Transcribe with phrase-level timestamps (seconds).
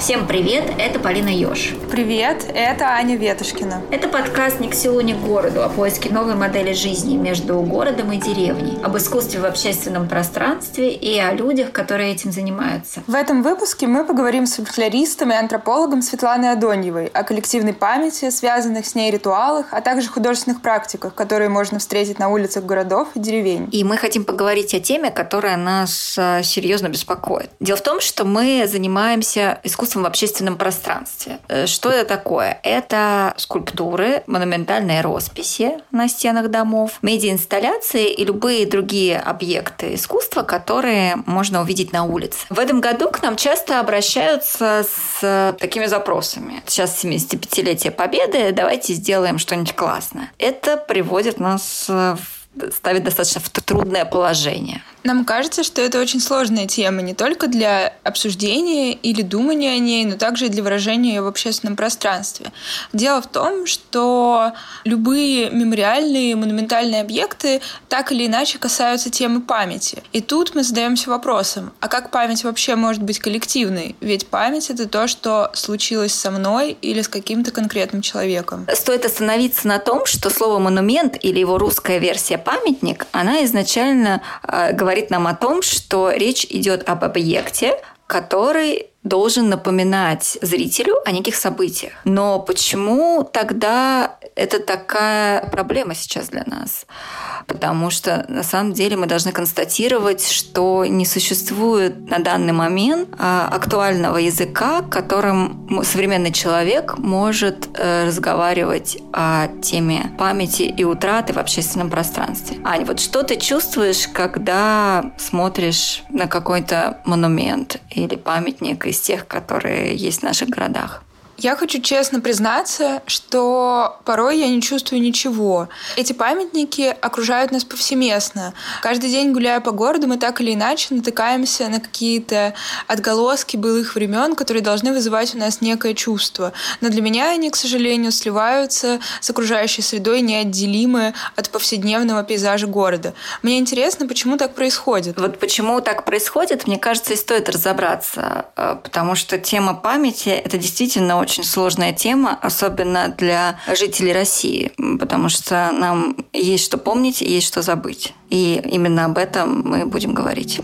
[0.00, 1.74] Всем привет, это Полина Ёж.
[1.90, 3.82] Привет, это Аня Ветушкина.
[3.90, 8.10] Это подкаст «Ни к селу, ни к городу» о поиске новой модели жизни между городом
[8.10, 13.02] и деревней, об искусстве в общественном пространстве и о людях, которые этим занимаются.
[13.06, 18.86] В этом выпуске мы поговорим с фольклористом и антропологом Светланой Адоньевой о коллективной памяти, связанных
[18.86, 23.68] с ней ритуалах, а также художественных практиках, которые можно встретить на улицах городов и деревень.
[23.70, 27.50] И мы хотим поговорить о теме, которая нас а, серьезно беспокоит.
[27.60, 31.38] Дело в том, что мы занимаемся искусством искусством в общественном пространстве.
[31.48, 32.60] Э, что это такое?
[32.62, 41.60] Это скульптуры, монументальные росписи на стенах домов, медиаинсталляции и любые другие объекты искусства, которые можно
[41.60, 42.46] увидеть на улице.
[42.50, 46.62] В этом году к нам часто обращаются с такими запросами.
[46.66, 50.30] Сейчас 75-летие Победы, давайте сделаем что-нибудь классное.
[50.38, 52.18] Это приводит нас в
[52.74, 54.82] ставит достаточно в трудное положение.
[55.02, 60.04] Нам кажется, что это очень сложная тема не только для обсуждения или думания о ней,
[60.04, 62.52] но также и для выражения ее в общественном пространстве.
[62.92, 64.52] Дело в том, что
[64.84, 70.02] любые мемориальные, монументальные объекты так или иначе касаются темы памяти.
[70.12, 73.96] И тут мы задаемся вопросом, а как память вообще может быть коллективной?
[74.00, 78.66] Ведь память— это то, что случилось со мной или с каким-то конкретным человеком.
[78.74, 84.72] Стоит остановиться на том, что слово «монумент» или его русская версия «памятник», она изначально э,
[84.72, 91.12] говорит говорит нам о том, что речь идет об объекте, который должен напоминать зрителю о
[91.12, 91.92] неких событиях.
[92.04, 96.86] Но почему тогда это такая проблема сейчас для нас?
[97.46, 103.48] Потому что на самом деле мы должны констатировать, что не существует на данный момент а,
[103.50, 111.90] актуального языка, которым современный человек может э, разговаривать о теме памяти и утраты в общественном
[111.90, 112.58] пространстве.
[112.64, 119.94] Ань, вот что ты чувствуешь, когда смотришь на какой-то монумент или памятник из тех, которые
[119.96, 121.02] есть в наших городах?
[121.42, 125.70] Я хочу честно признаться, что порой я не чувствую ничего.
[125.96, 128.52] Эти памятники окружают нас повсеместно.
[128.82, 132.52] Каждый день, гуляя по городу, мы так или иначе натыкаемся на какие-то
[132.88, 136.52] отголоски былых времен, которые должны вызывать у нас некое чувство.
[136.82, 143.14] Но для меня они, к сожалению, сливаются с окружающей средой неотделимы от повседневного пейзажа города.
[143.42, 145.18] Мне интересно, почему так происходит.
[145.18, 150.58] Вот почему так происходит, мне кажется, и стоит разобраться, э, потому что тема памяти– это
[150.58, 157.20] действительно очень очень сложная тема, особенно для жителей России, потому что нам есть что помнить
[157.20, 158.14] есть что забыть.
[158.30, 160.60] И именно об этом мы будем говорить.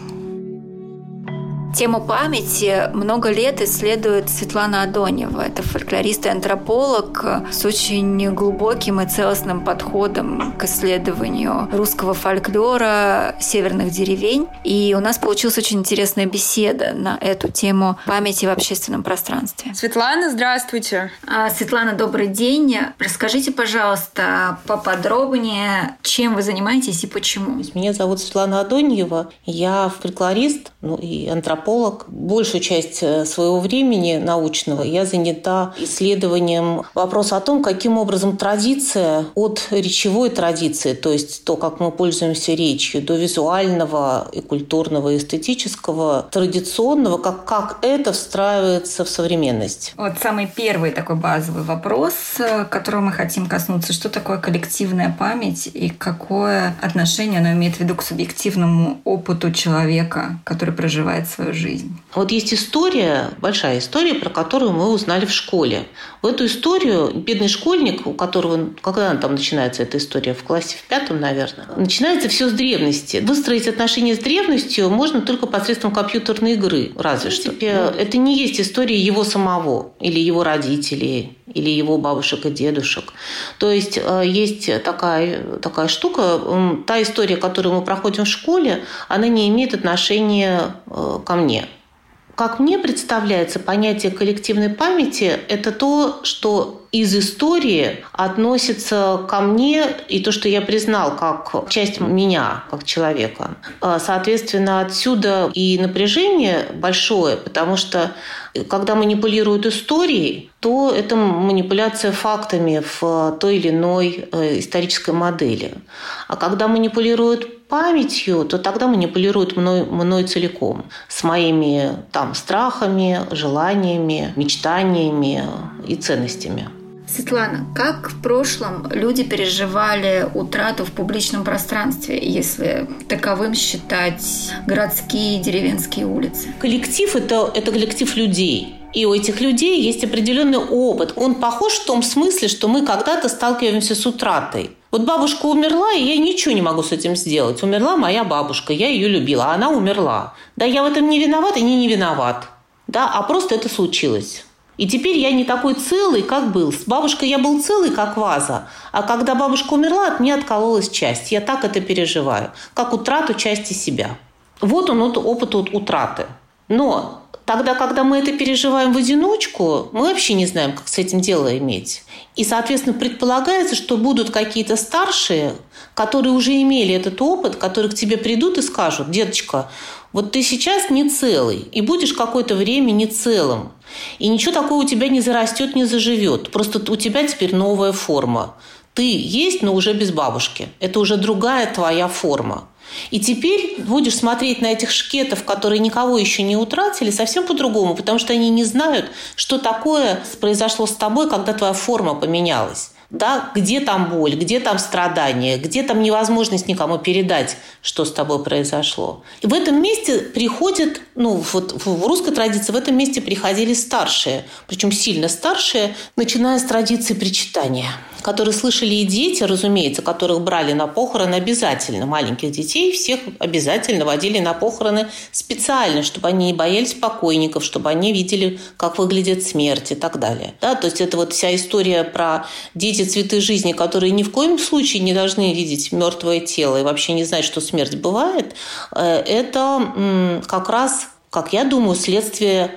[1.74, 5.42] Тему памяти много лет исследует Светлана Адонева.
[5.42, 13.90] Это фольклорист и антрополог с очень глубоким и целостным подходом к исследованию русского фольклора северных
[13.90, 14.46] деревень.
[14.64, 19.74] И у нас получилась очень интересная беседа на эту тему памяти в общественном пространстве.
[19.74, 21.10] Светлана, здравствуйте.
[21.26, 22.78] А, Светлана, добрый день.
[22.98, 27.62] Расскажите, пожалуйста, поподробнее, чем вы занимаетесь и почему.
[27.74, 29.30] Меня зовут Светлана Адоньева.
[29.44, 32.04] Я фольклорист ну, и антрополог антрополог.
[32.08, 39.24] Большую часть э, своего времени научного я занята исследованием вопроса о том, каким образом традиция
[39.34, 45.16] от речевой традиции, то есть то, как мы пользуемся речью, до визуального и культурного, и
[45.16, 49.94] эстетического, традиционного, как, как это встраивается в современность.
[49.96, 53.92] Вот самый первый такой базовый вопрос, э, которого мы хотим коснуться.
[53.92, 60.38] Что такое коллективная память и какое отношение она имеет в виду к субъективному опыту человека,
[60.44, 61.96] который проживает свою жизнь.
[62.14, 65.86] Вот есть история, большая история, про которую мы узнали в школе.
[66.22, 70.88] В эту историю бедный школьник, у которого, когда там начинается эта история, в классе в
[70.88, 73.18] пятом, наверное, начинается все с древности.
[73.18, 77.52] Выстроить отношения с древностью можно только посредством компьютерной игры, разве что.
[77.52, 83.12] Это не есть история его самого или его родителей или его бабушек и дедушек.
[83.58, 86.40] То есть э, есть такая, такая штука,
[86.86, 91.66] та история, которую мы проходим в школе, она не имеет отношения э, ко мне.
[92.34, 100.20] Как мне представляется, понятие коллективной памяти– это то, что из истории относится ко мне и
[100.20, 103.56] то, что я признал как часть меня, как человека.
[103.80, 108.12] А, соответственно, отсюда и напряжение большое, потому что
[108.54, 115.74] э, когда манипулируют историей, то это манипуляция фактами в той или иной э, исторической модели.
[116.28, 124.32] А когда манипулируют памятью, то тогда манипулируют мной, мной целиком, с моими там страхами, желаниями,
[124.36, 125.42] мечтаниями
[125.86, 126.68] и ценностями.
[127.06, 135.42] Светлана, как в прошлом люди переживали утрату в публичном пространстве, если таковым считать городские и
[135.42, 136.48] деревенские улицы?
[136.58, 138.74] Коллектив это,– это коллектив людей.
[138.92, 141.12] И у этих людей есть определенный опыт.
[141.16, 144.70] Он похож в том смысле, что мы когда-то сталкиваемся с утратой.
[144.90, 147.62] Вот бабушка умерла, и я ничего не могу с этим сделать.
[147.62, 150.32] Умерла моя бабушка, я ее любила, а она умерла.
[150.56, 152.48] Да, я в этом не виноват и не не виноват.
[152.86, 154.45] Да, а просто это случилось.
[154.76, 156.72] И теперь я не такой целый, как был.
[156.72, 158.68] С бабушкой я был целый, как ваза.
[158.92, 161.32] А когда бабушка умерла, от меня откололась часть.
[161.32, 164.18] Я так это переживаю, как утрату части себя.
[164.60, 166.26] Вот он, вот опыт утраты.
[166.68, 171.20] Но тогда, когда мы это переживаем в одиночку, мы вообще не знаем, как с этим
[171.20, 172.02] дело иметь.
[172.34, 175.54] И, соответственно, предполагается, что будут какие-то старшие,
[175.94, 179.70] которые уже имели этот опыт, которые к тебе придут и скажут, деточка,
[180.12, 183.72] вот ты сейчас не целый, и будешь какое-то время не целым.
[184.18, 186.50] И ничего такого у тебя не зарастет, не заживет.
[186.50, 188.56] Просто у тебя теперь новая форма.
[188.94, 190.68] Ты есть, но уже без бабушки.
[190.80, 192.66] Это уже другая твоя форма.
[193.10, 198.18] И теперь будешь смотреть на этих шкетов, которые никого еще не утратили, совсем по-другому, потому
[198.18, 203.80] что они не знают, что такое произошло с тобой, когда твоя форма поменялась да, где
[203.80, 209.22] там боль, где там страдания, где там невозможность никому передать, что с тобой произошло.
[209.42, 214.44] И в этом месте приходят, ну, вот в русской традиции в этом месте приходили старшие,
[214.66, 217.90] причем сильно старшие, начиная с традиции причитания
[218.26, 222.06] которые слышали и дети, разумеется, которых брали на похороны обязательно.
[222.06, 228.12] Маленьких детей всех обязательно водили на похороны специально, чтобы они не боялись покойников, чтобы они
[228.12, 230.54] видели, как выглядит смерть и так далее.
[230.60, 234.58] Да, то есть это вот вся история про дети цветы жизни, которые ни в коем
[234.58, 238.56] случае не должны видеть мертвое тело и вообще не знать, что смерть бывает,
[238.90, 242.74] э, это как раз, как я думаю, следствие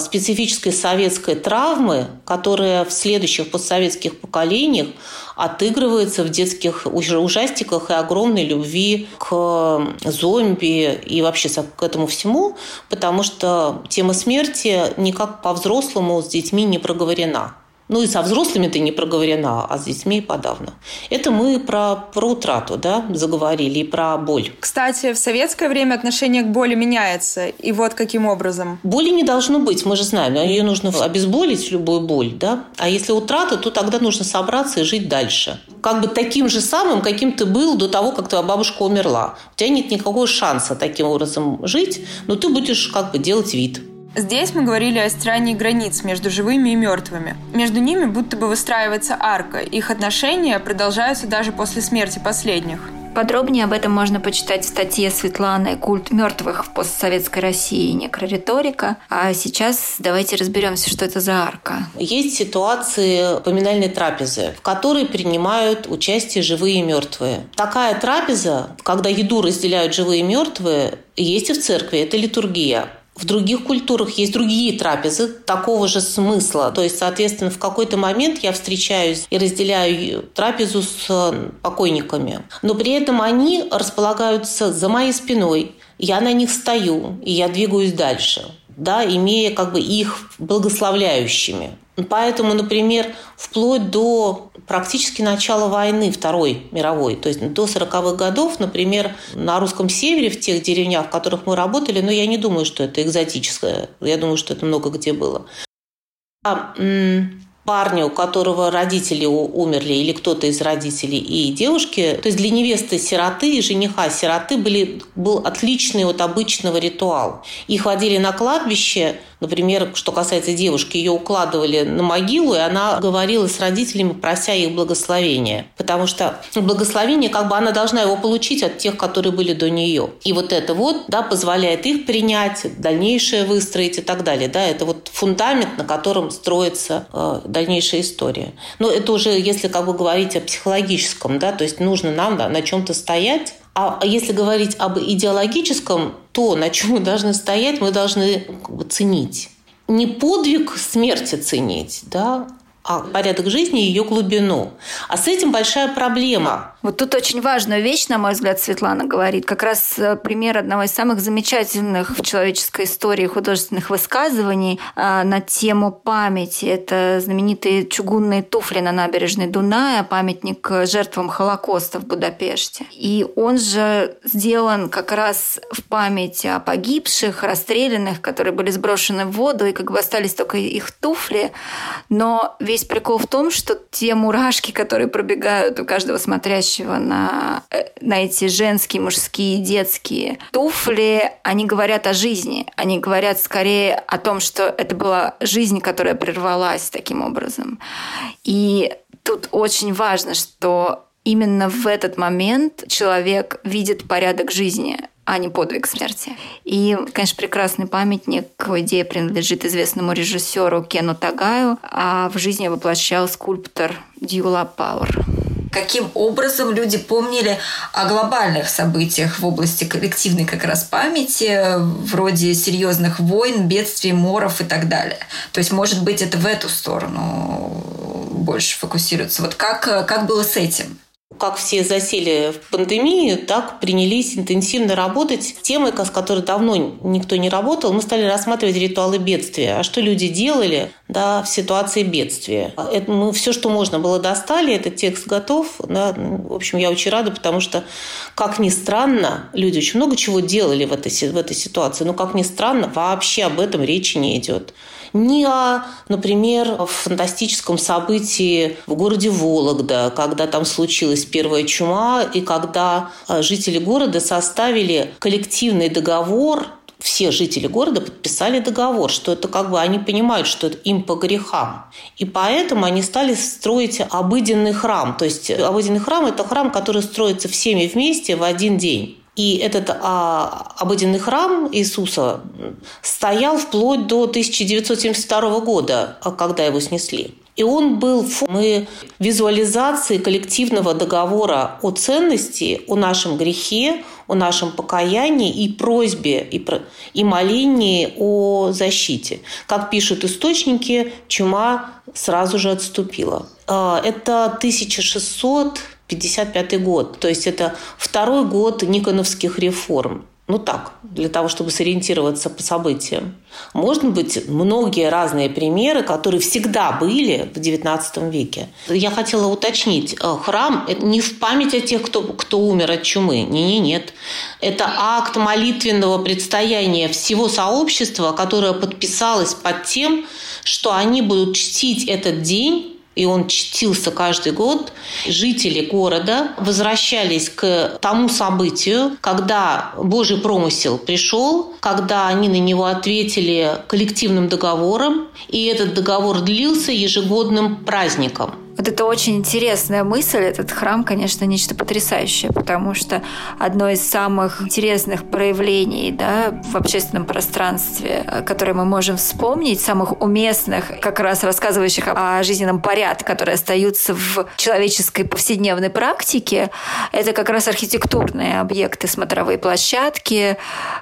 [0.00, 4.88] специфической советской травмы, которая в следующих постсоветских поколениях
[5.36, 12.56] отыгрывается в детских ужастиках и огромной любви к зомби и вообще к этому всему,
[12.88, 17.54] потому что тема смерти никак по-взрослому с детьми не проговорена.
[17.90, 20.74] Ну и со взрослыми ты не проговорена, а с детьми подавно.
[21.10, 24.52] Это мы про, про утрату да, заговорили и про боль.
[24.60, 27.48] Кстати, в советское время отношение к боли меняется.
[27.48, 28.78] И вот каким образом?
[28.84, 30.34] Боли не должно быть, мы же знаем.
[30.34, 32.30] Ее нужно обезболить, любую боль.
[32.30, 32.64] Да?
[32.76, 35.60] А если утрата, то тогда нужно собраться и жить дальше.
[35.82, 39.34] Как бы таким же самым, каким ты был до того, как твоя бабушка умерла.
[39.54, 43.80] У тебя нет никакого шанса таким образом жить, но ты будешь как бы делать вид.
[44.16, 47.36] Здесь мы говорили о стирании границ между живыми и мертвыми.
[47.54, 49.58] Между ними будто бы выстраивается арка.
[49.58, 52.80] Их отношения продолжаются даже после смерти последних.
[53.14, 57.90] Подробнее об этом можно почитать в статье Светланы «Культ мертвых в постсоветской России.
[57.92, 58.98] Некрориторика».
[59.08, 61.88] А сейчас давайте разберемся, что это за арка.
[61.96, 67.46] Есть ситуации поминальной трапезы, в которой принимают участие живые и мертвые.
[67.56, 71.98] Такая трапеза, когда еду разделяют живые и мертвые, есть и в церкви.
[71.98, 72.88] Это литургия.
[73.20, 76.72] В других культурах есть другие трапезы такого же смысла.
[76.72, 82.42] То есть, соответственно, в какой-то момент я встречаюсь и разделяю трапезу с э, покойниками.
[82.62, 85.72] Но при этом они располагаются за моей спиной.
[85.98, 88.46] Я на них стою, и я двигаюсь дальше
[88.80, 91.76] да, имея как бы их благословляющими.
[92.08, 99.16] Поэтому, например, вплоть до практически начала войны Второй мировой, то есть до 40-х годов, например,
[99.34, 102.84] на русском севере, в тех деревнях, в которых мы работали, но я не думаю, что
[102.84, 105.46] это экзотическое, я думаю, что это много где было.
[106.44, 106.72] А,
[107.64, 112.16] парня, у которого родители умерли, или кто-то из родителей, и девушки.
[112.22, 117.42] То есть для невесты сироты и жениха сироты были, был отличный от обычного ритуал.
[117.66, 123.46] Их водили на кладбище, Например, что касается девушки, ее укладывали на могилу, и она говорила
[123.46, 125.66] с родителями, прося их благословения.
[125.76, 130.10] Потому что благословение, как бы она должна его получить от тех, которые были до нее.
[130.24, 134.48] И вот это вот, да, позволяет их принять, дальнейшее выстроить и так далее.
[134.48, 138.52] Да, это вот фундамент, на котором строится э, дальнейшая история.
[138.78, 142.48] Но это уже, если как бы говорить о психологическом, да, то есть нужно нам да,
[142.48, 147.90] на чем-то стоять, а если говорить об идеологическом, то, на чем мы должны стоять, мы
[147.90, 149.50] должны как бы, ценить.
[149.88, 152.48] Не подвиг смерти ценить, да,
[152.82, 154.72] а порядок жизни и ее глубину.
[155.08, 156.74] А с этим большая проблема.
[156.82, 159.44] Вот тут очень важную вещь, на мой взгляд, Светлана говорит.
[159.44, 165.42] Как раз э, пример одного из самых замечательных в человеческой истории художественных высказываний э, на
[165.42, 166.64] тему памяти.
[166.64, 172.86] Это знаменитые чугунные туфли на набережной Дуная, памятник жертвам Холокоста в Будапеште.
[172.92, 179.32] И он же сделан как раз в память о погибших, расстрелянных, которые были сброшены в
[179.32, 181.52] воду, и как бы остались только их туфли.
[182.08, 187.86] Но весь прикол в том, что те мурашки, которые пробегают у каждого смотрящего на, э,
[188.00, 192.66] на эти женские, мужские, детские туфли, они говорят о жизни.
[192.76, 197.80] Они говорят скорее о том, что это была жизнь, которая прервалась таким образом.
[198.44, 198.92] И
[199.24, 204.96] тут очень важно, что именно в этот момент человек видит порядок жизни,
[205.30, 206.32] а не подвиг смерти.
[206.64, 213.94] И, конечно, прекрасный памятник идея принадлежит известному режиссеру Кену Тагаю, а в жизни воплощал скульптор
[214.20, 215.24] Дьюла Пауэр
[215.72, 217.56] каким образом люди помнили
[217.92, 224.64] о глобальных событиях в области коллективной как раз памяти, вроде серьезных войн, бедствий, моров и
[224.64, 225.20] так далее.
[225.52, 227.84] То есть, может быть, это в эту сторону
[228.32, 229.42] больше фокусируется.
[229.42, 230.98] Вот как, как было с этим?
[231.40, 237.48] Как все засели в пандемии, так принялись интенсивно работать темой, с которой давно никто не
[237.48, 237.94] работал.
[237.94, 239.76] Мы стали рассматривать ритуалы бедствия.
[239.76, 242.74] А что люди делали да, в ситуации бедствия?
[242.92, 244.74] Это мы все, что можно было, достали.
[244.74, 245.80] Этот текст готов.
[245.88, 246.14] Да.
[246.16, 247.84] В общем, я очень рада, потому что,
[248.34, 252.04] как ни странно, люди очень много чего делали в этой, в этой ситуации.
[252.04, 254.74] Но, как ни странно, вообще об этом речи не идет
[255.12, 263.10] ни о, например, фантастическом событии в городе Вологда, когда там случилась первая чума, и когда
[263.28, 266.66] э, жители города составили коллективный договор
[267.00, 271.14] все жители города подписали договор, что это как бы они понимают, что это им по
[271.14, 271.86] грехам.
[272.18, 275.16] И поэтому они стали строить обыденный храм.
[275.16, 279.19] То есть обыденный храм– это храм, который строится всеми вместе в один день.
[279.36, 282.40] И этот а, обыденный храм Иисуса
[283.02, 287.34] стоял вплоть до 1972 года, когда его снесли.
[287.56, 295.64] И он был мы визуализации коллективного договора о ценности, о нашем грехе, о нашем покаянии
[295.64, 296.64] и просьбе и,
[297.12, 299.40] и молении о защите.
[299.66, 303.46] Как пишут источники, чума сразу же отступила.
[303.66, 305.80] А, это 1600
[306.16, 307.18] 1955 год.
[307.18, 310.26] То есть это второй год Никоновских реформ.
[310.50, 313.36] Ну так, для того, чтобы сориентироваться по событиям.
[313.72, 318.68] Может быть, многие разные примеры, которые всегда были в XIX веке.
[318.88, 323.42] Я хотела уточнить, э, храм– не в память о тех, кто, кто умер от чумы.
[323.42, 324.12] Не, не, нет.
[324.60, 330.26] Это акт молитвенного предстояния всего сообщества, которое подписалось под тем,
[330.64, 334.92] что они будут чтить этот день и он чтился каждый год.
[335.26, 343.78] Жители города возвращались к тому событию, когда Божий промысел пришел, когда они на него ответили
[343.88, 348.54] коллективным договором, и этот договор длился ежегодным праздником.
[348.76, 350.38] Вот это очень интересная мысль.
[350.38, 353.22] Этот храм, конечно, нечто потрясающее, потому что
[353.58, 361.00] одно из самых интересных проявлений да, в общественном пространстве, которое мы можем вспомнить, самых уместных,
[361.00, 366.70] как раз рассказывающих о жизненном порядке, которые остаются в человеческой повседневной практике,
[367.12, 370.56] это как раз архитектурные объекты, смотровые площадки,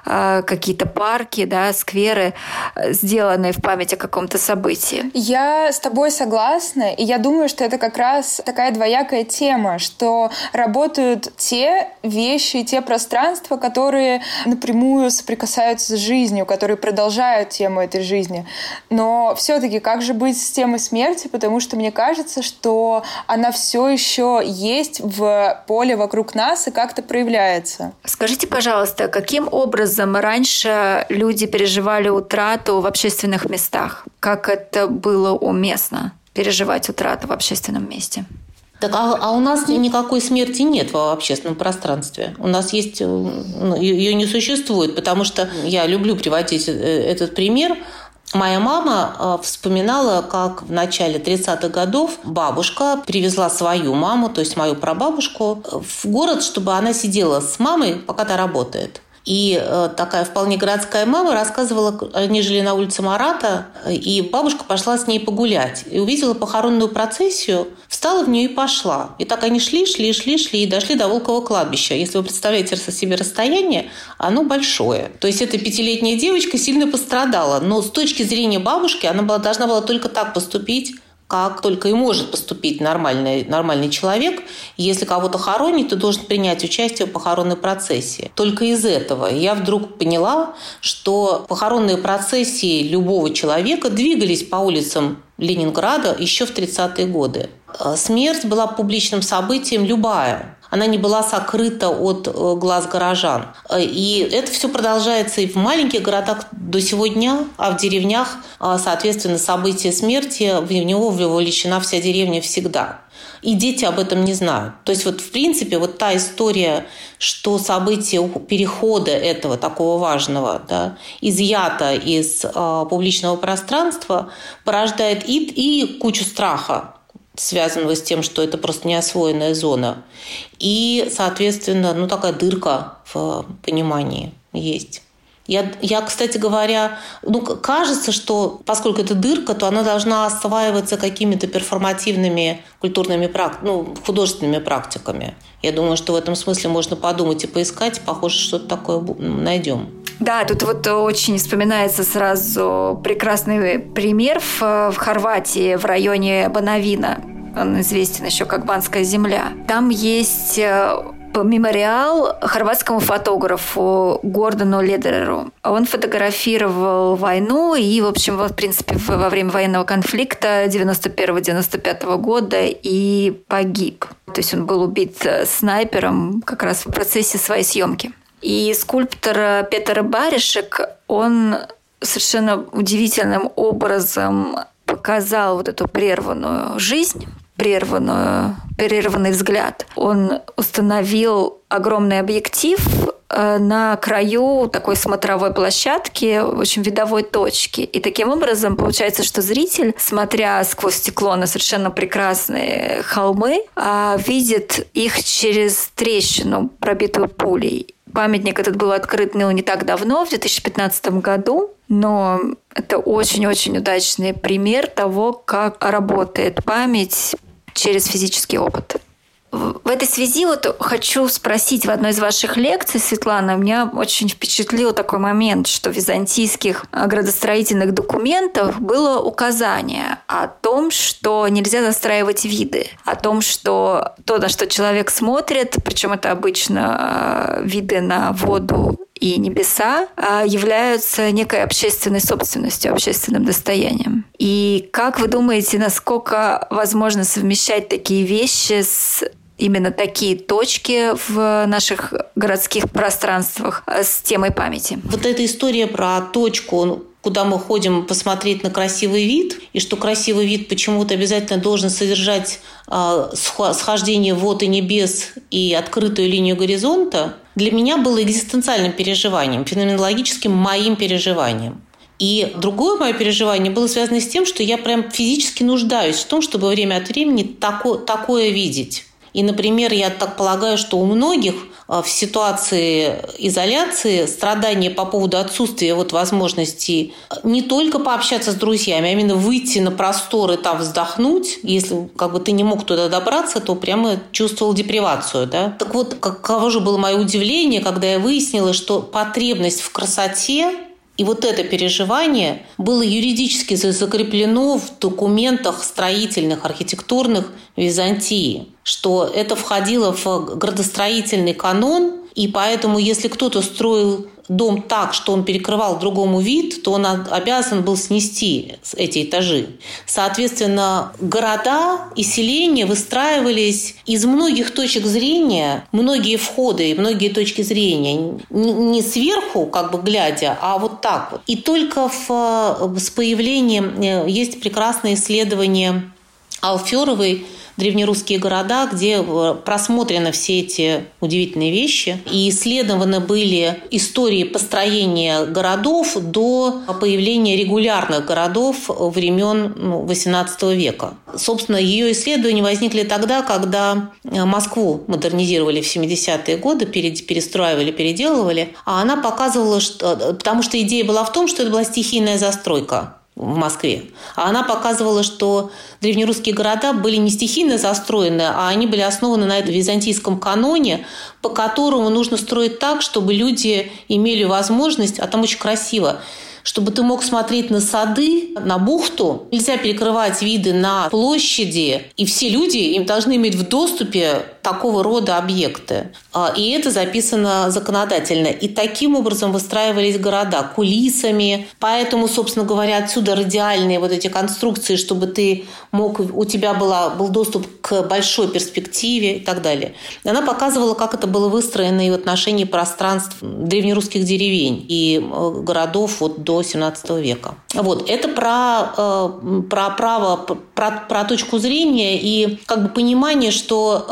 [0.05, 2.33] э, какие-то парки, да, скверы,
[2.75, 5.11] сделанные в память о каком-то событии.
[5.13, 10.31] Я с тобой согласна, и я думаю, что это как раз такая двоякая тема, что
[10.53, 18.47] работают те вещи, те пространства, которые напрямую соприкасаются с жизнью, которые продолжают тему этой жизни.
[18.89, 23.87] Но все-таки как же быть с темой смерти, потому что мне кажется, что она все
[23.87, 27.93] еще есть в поле вокруг нас и как-то проявляется.
[28.03, 34.07] Скажите, пожалуйста, каким образом раньше люди переживали утрату в общественных местах?
[34.19, 36.13] Как это было уместно?
[36.33, 38.25] Переживать утрату в общественном месте.
[38.79, 42.33] Так, а, а у нас никакой смерти нет в общественном пространстве.
[42.39, 47.35] У нас есть, э, ну, ее не существует, потому что я люблю приводить э, этот
[47.35, 47.77] пример.
[48.33, 54.55] Моя мама э, вспоминала, как в начале 30-х годов бабушка привезла свою маму, то есть
[54.55, 59.01] мою прабабушку, в город, чтобы она сидела с мамой, пока та работает.
[59.29, 64.97] И э, такая вполне городская мама рассказывала, они жили на улице Марата, и бабушка пошла
[64.97, 65.83] с ней погулять.
[65.91, 69.11] И увидела похоронную процессию, встала в нее и пошла.
[69.19, 71.93] И так они шли, шли, шли, шли и дошли до Волкового кладбища.
[71.93, 75.11] Если вы представляете себе расстояние, оно большое.
[75.19, 77.59] То есть эта пятилетняя девочка сильно пострадала.
[77.59, 80.95] Но с точки зрения бабушки она была, должна была только так поступить,
[81.29, 84.41] как только и может поступить нормальный, нормальный человек.
[84.77, 88.31] Если кого-то хоронит, ты должен принять участие в похоронной процессии.
[88.33, 96.15] Только из этого я вдруг поняла, что похоронные процессии любого человека двигались по улицам Ленинграда
[96.17, 97.51] еще в 30-е годы.
[97.79, 103.47] Э, смерть была публичным событием любая она не была сокрыта от э, глаз горожан.
[103.69, 109.37] Э, и это все продолжается и в маленьких городах до сегодня, а в деревнях, соответственно,
[109.37, 113.01] событие смерти, в него вовлечена вся деревня всегда.
[113.41, 114.73] И дети об этом не знают.
[114.83, 116.85] То есть вот в принципе вот та история,
[117.17, 124.29] что событие перехода этого такого важного да, изъято из э, публичного пространства,
[124.65, 126.95] порождает и, и кучу страха
[127.35, 130.03] связанного с тем, что это просто неосвоенная зона.
[130.59, 135.01] И, соответственно, ну, такая дырка в понимании есть.
[135.49, 141.47] Я, я, кстати говоря, ну, кажется, что поскольку это дырка, то она должна осваиваться какими-то
[141.47, 143.63] перформативными культурными прак...
[143.63, 145.33] ну, художественными практиками.
[145.63, 149.89] Я думаю, что в этом смысле можно подумать и поискать, похоже, что-то такое найдем.
[150.19, 157.23] Да, тут вот очень вспоминается сразу прекрасный пример в, в Хорватии, в районе Банавина.
[157.59, 159.53] Он известен еще как Банская земля.
[159.67, 160.93] Там есть э,
[161.35, 165.51] мемориал хорватскому фотографу Гордону Ледереру.
[165.63, 173.31] Он фотографировал войну и, в общем, в принципе, во время военного конфликта 91-95 года и
[173.47, 174.05] погиб.
[174.25, 178.11] То есть он был убит э, снайпером как раз в процессе своей съемки.
[178.41, 181.57] И скульптор Петр Баришек, он
[182.01, 184.55] совершенно удивительным образом
[184.85, 188.55] показал вот эту прерванную жизнь, прерванную,
[188.87, 189.85] прерванный взгляд.
[189.95, 192.79] Он установил огромный объектив
[193.29, 197.81] э, на краю такой смотровой площадки, очень видовой точки.
[197.81, 204.87] И таким образом получается, что зритель, смотря сквозь стекло на совершенно прекрасные холмы, а, видит
[204.93, 207.95] их через трещину, пробитую пулей.
[208.13, 212.39] Памятник этот был открыт ну, не так давно, в 2015 году, но
[212.73, 217.35] это очень-очень удачный пример того, как работает память
[217.73, 218.97] через физический опыт.
[219.83, 224.93] В этой связи вот хочу спросить в одной из ваших лекций, Светлана, меня очень впечатлил
[224.93, 232.87] такой момент, что в византийских градостроительных документах было указание о том, что нельзя застраивать виды,
[233.05, 238.97] о том, что то, на что человек смотрит, причем это обычно э, виды на воду
[239.19, 244.25] и небеса а, являются некой общественной собственностью, общественным достоянием.
[244.37, 249.23] И как вы думаете, насколько возможно совмещать такие вещи с
[249.59, 254.99] именно такие точки в наших городских пространствах а, с темой памяти.
[255.03, 260.45] Вот эта история про точку, куда мы ходим посмотреть на красивый вид, и что красивый
[260.45, 267.71] вид почему-то обязательно должен содержать э, схождение вод и небес и открытую линию горизонта, для
[267.71, 271.81] меня было экзистенциальным переживанием, феноменологическим моим переживанием.
[272.19, 276.41] И другое мое переживание было связано с тем, что я прям физически нуждаюсь в том,
[276.41, 279.05] чтобы время от времени тако, такое видеть.
[279.33, 281.55] И, например, я так полагаю, что у многих
[281.87, 287.13] а, в ситуации изоляции страдания по поводу отсутствия вот возможности
[287.43, 291.59] не только пообщаться с друзьями, а именно выйти на просторы, там вздохнуть.
[291.63, 295.47] Если как бы ты не мог туда добраться, то прямо чувствовал депривацию.
[295.47, 295.75] Да?
[295.79, 300.88] Так вот, каково же было мое удивление, когда я выяснила, что потребность в красоте
[301.19, 310.13] и вот это переживание было юридически закреплено в документах строительных, архитектурных Византии, что это входило
[310.13, 316.81] в градостроительный канон, и поэтому если кто-то строил дом так, что он перекрывал другому вид,
[316.83, 319.67] то он обязан был снести эти этажи.
[320.07, 328.39] Соответственно, города и селения выстраивались из многих точек зрения, многие входы и многие точки зрения
[328.49, 331.41] не сверху, как бы глядя, а вот так вот.
[331.45, 336.11] И только в, с появлением э, есть прекрасное исследование
[336.61, 337.45] Алферовой
[337.79, 342.21] древнерусские города, где э, просмотрены все эти удивительные вещи.
[342.31, 351.15] И исследованы были истории построения городов до появления регулярных городов времен ну, XVIII века.
[351.35, 359.01] Собственно, ее исследования возникли тогда, когда э, Москву модернизировали в 70-е годы, перестраивали, переделывали, а
[359.01, 360.17] она показывала, что...
[360.19, 364.03] Э, потому что идея была в том, что это была стихийная застройка в Москве.
[364.35, 365.71] А она показывала, что
[366.01, 371.07] древнерусские города были не стихийно застроены, а они были основаны на этом византийском каноне,
[371.41, 376.19] по которому нужно строить так, чтобы люди имели возможность, а там очень красиво,
[376.69, 379.47] чтобы ты мог смотреть на сады, на бухту.
[379.51, 385.37] Нельзя перекрывать виды на площади, и все люди им должны иметь в доступе такого рода
[385.37, 386.11] объекты.
[386.31, 388.47] А, и это записано законодательно.
[388.47, 391.67] И таким образом выстраивались города кулисами.
[391.79, 397.29] Поэтому, собственно говоря, отсюда радиальные вот эти конструкции, чтобы ты мог, у тебя была, был
[397.29, 399.93] доступ к большой перспективе и так далее.
[400.23, 406.17] Она показывала, как это было выстроено и в отношении пространств древнерусских деревень и э, городов
[406.19, 407.55] вот до 17 века.
[407.73, 408.09] Вот.
[408.09, 410.37] Это про, э, про право,
[410.75, 414.05] про, про точку зрения и как бы понимание, что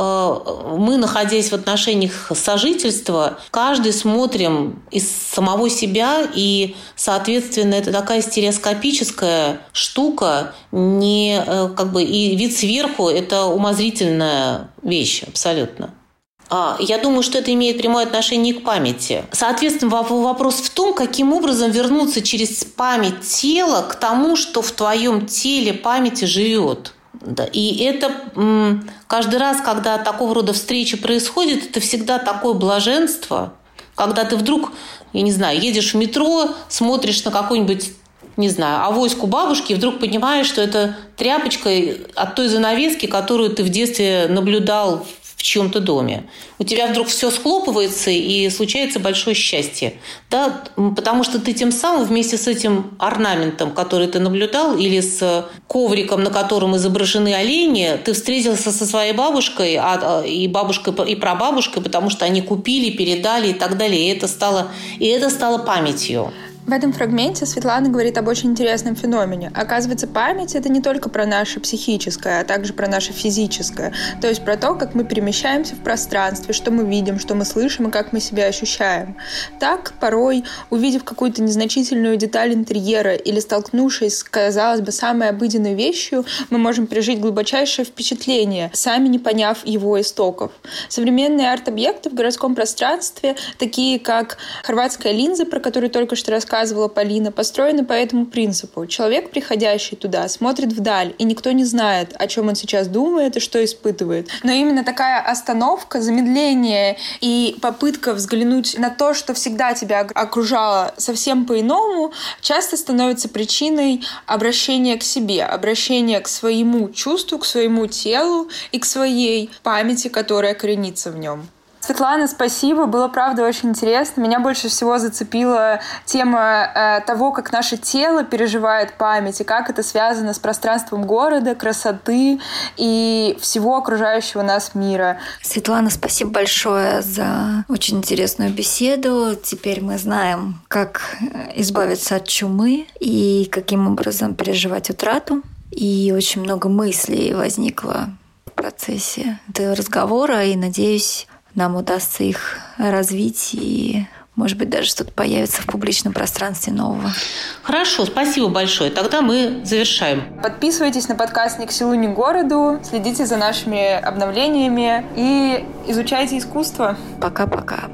[0.73, 8.21] э, мы, находясь в отношениях сожительства, каждый смотрим из самого себя, и, соответственно, это такая
[8.21, 11.41] стереоскопическая штука, не
[11.75, 15.93] как бы и вид сверху– это умозрительная вещь абсолютно.
[16.49, 19.25] А, я думаю, что это имеет прямое отношение к памяти.
[19.31, 25.25] Соответственно, вопрос в том, каким образом вернуться через память тела к тому, что в твоем
[25.25, 26.93] теле памяти живет.
[27.51, 28.11] И это
[29.07, 33.53] каждый раз, когда такого рода встреча происходит, это всегда такое блаженство,
[33.95, 34.71] когда ты вдруг,
[35.13, 37.91] я не знаю, едешь в метро, смотришь на какой-нибудь
[38.37, 41.71] не знаю, авоську бабушки, вдруг понимаешь, что это тряпочка
[42.15, 45.07] от той занавески, которую ты в детстве наблюдал
[45.37, 46.23] в чьем-то доме.
[46.57, 49.93] У тебя вдруг все схлопывается, и случается большое счастье.
[50.31, 50.63] Да?
[50.75, 56.23] Потому что ты тем самым вместе с этим орнаментом, который ты наблюдал, или с ковриком,
[56.23, 61.83] на котором изображены олени, ты встретился со своей бабушкой, а, а и бабушкой, и прабабушкой,
[61.83, 64.07] потому что они купили, передали и так далее.
[64.07, 66.33] И это стало, и это стало памятью.
[66.67, 69.53] В этом фрагменте Светлана говорит об очень интересном феномене.
[69.55, 73.93] Оказывается, память— это не только про наше психическое, а также про наше физическое.
[74.19, 77.87] То есть про то, как мы перемещаемся в пространстве, что мы видим, что мы слышим
[77.87, 79.15] и как мы себя ощущаем.
[79.61, 86.25] Так, порой, увидев какую-то незначительную деталь интерьера или столкнувшись с, казалось бы, самой обыденной вещью,
[86.49, 90.51] мы можем пережить глубочайшее впечатление, сами не поняв его истоков.
[90.89, 96.87] Современные арт-объекты в городском пространстве, такие как хорватская линза, про которую только что рассказывала, рассказывала
[96.87, 98.87] Полина, построены по этому принципу.
[98.87, 103.39] Человек, приходящий туда, смотрит вдаль, и никто не знает, о чем он сейчас думает и
[103.39, 104.29] что испытывает.
[104.43, 111.45] Но именно такая остановка, замедление и попытка взглянуть на то, что всегда тебя окружало совсем
[111.45, 118.79] по-иному, часто становится причиной обращения к себе, обращения к своему чувству, к своему телу и
[118.79, 121.47] к своей памяти, которая коренится в нем.
[121.87, 122.85] Светлана, спасибо.
[122.85, 124.19] Было, правда, очень интересно.
[124.19, 129.83] Меня больше всего зацепила тема э, того, как наше тело переживает память и как это
[129.83, 132.41] связано с пространством города, красоты
[132.75, 135.19] и всего окружающего нас мира.
[135.41, 139.37] Светлана, спасибо большое за очень интересную беседу.
[139.41, 145.41] Теперь мы знаем, как э, избавиться от чумы и каким образом переживать утрату.
[145.71, 148.09] И очень много мыслей возникло
[148.45, 155.11] в процессе этого разговора, и надеюсь, нам удастся их развить и может быть, даже что-то
[155.11, 157.11] появится в публичном пространстве нового.
[157.63, 158.91] Хорошо, спасибо большое.
[158.91, 160.21] Тогда мы завершаем.
[160.43, 166.37] Подписывайтесь на подкаст «Ни к селу, ни к городу», следите за нашими обновлениями и изучайте
[166.37, 166.95] искусство.
[167.19, 167.89] Пока-пока.